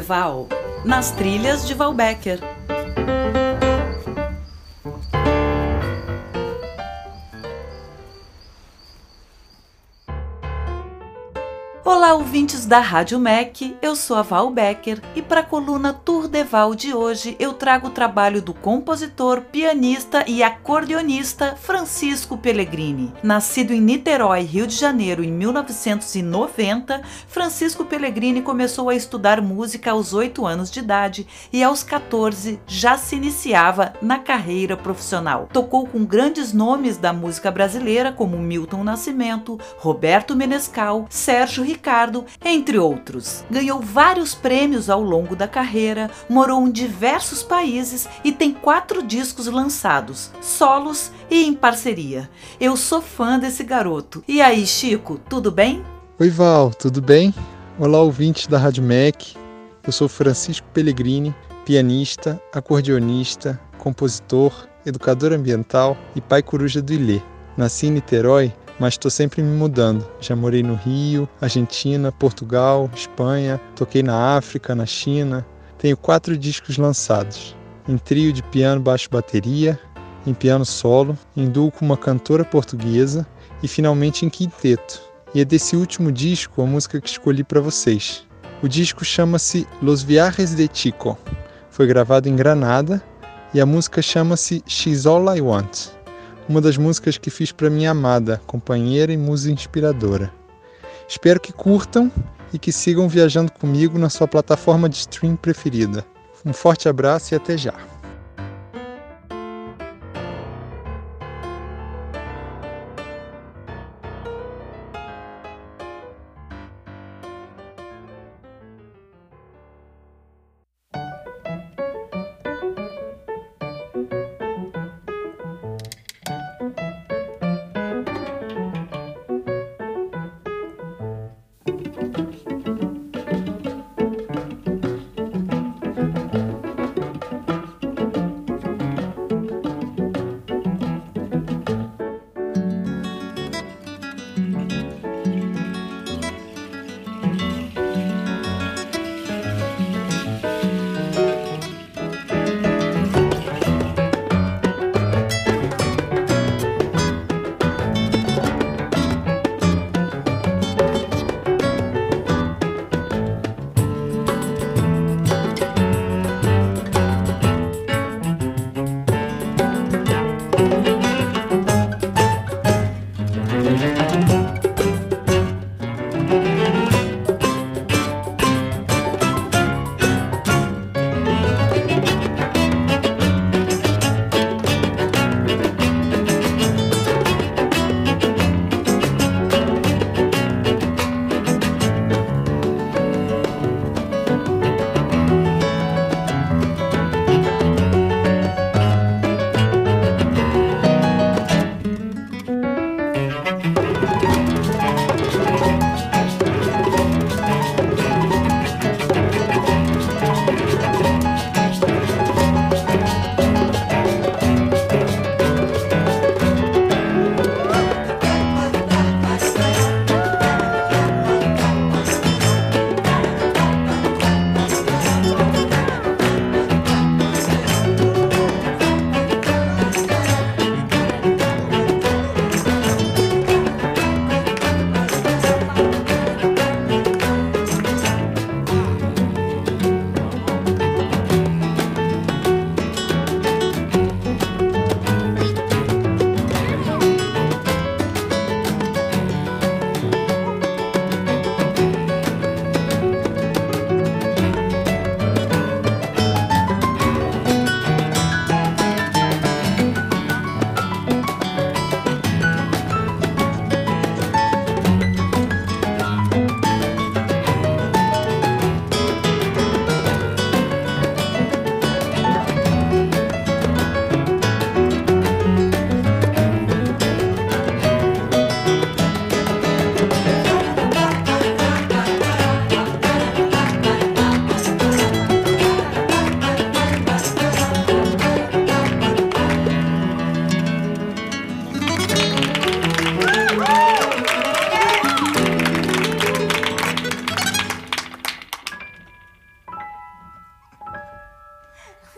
[0.00, 0.48] Val,
[0.84, 2.40] nas trilhas de Valbecker.
[11.92, 16.28] Olá, ouvintes da Rádio MEC, eu sou a Val Becker e para a coluna Tour
[16.28, 23.12] de Val de hoje eu trago o trabalho do compositor, pianista e acordeonista Francisco Pellegrini.
[23.24, 30.14] Nascido em Niterói, Rio de Janeiro, em 1990, Francisco Pellegrini começou a estudar música aos
[30.14, 35.48] 8 anos de idade e aos 14 já se iniciava na carreira profissional.
[35.52, 42.26] Tocou com grandes nomes da música brasileira como Milton Nascimento, Roberto Menescal, Sérgio Ricardo Ricardo,
[42.44, 43.42] entre outros.
[43.50, 49.46] Ganhou vários prêmios ao longo da carreira, morou em diversos países e tem quatro discos
[49.46, 52.28] lançados, solos e em parceria.
[52.60, 54.22] Eu sou fã desse garoto.
[54.28, 55.82] E aí, Chico, tudo bem?
[56.18, 57.34] Oi, Val, tudo bem?
[57.78, 59.34] Olá, ouvintes da Rádio MEC.
[59.82, 67.22] Eu sou Francisco Pellegrini, pianista, acordeonista, compositor, educador ambiental e pai coruja do Ilê.
[67.56, 70.08] Nasci em Niterói mas estou sempre me mudando.
[70.20, 75.46] Já morei no Rio, Argentina, Portugal, Espanha, toquei na África, na China.
[75.76, 77.54] Tenho quatro discos lançados:
[77.86, 79.78] em trio de piano, baixo, bateria,
[80.26, 83.26] em piano solo, em duo com uma cantora portuguesa
[83.62, 85.02] e finalmente em quinteto.
[85.34, 88.26] E é desse último disco a música que escolhi para vocês.
[88.62, 91.16] O disco chama-se Los Viajes de Chico.
[91.70, 93.02] Foi gravado em Granada
[93.54, 95.99] e a música chama-se She's All I Want
[96.50, 100.32] uma das músicas que fiz para minha amada, companheira e musa inspiradora.
[101.08, 102.10] Espero que curtam
[102.52, 106.04] e que sigam viajando comigo na sua plataforma de stream preferida.
[106.44, 107.89] Um forte abraço e até já!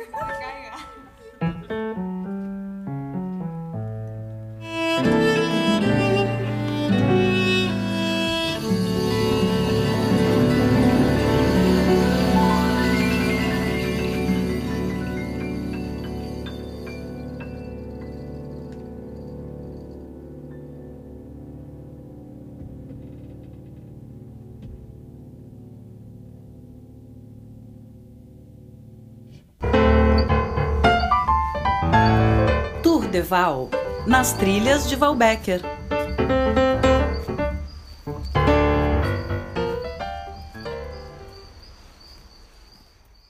[0.03, 1.02] 有点感染
[33.13, 33.69] Deval,
[34.07, 35.61] nas trilhas de Valbecker.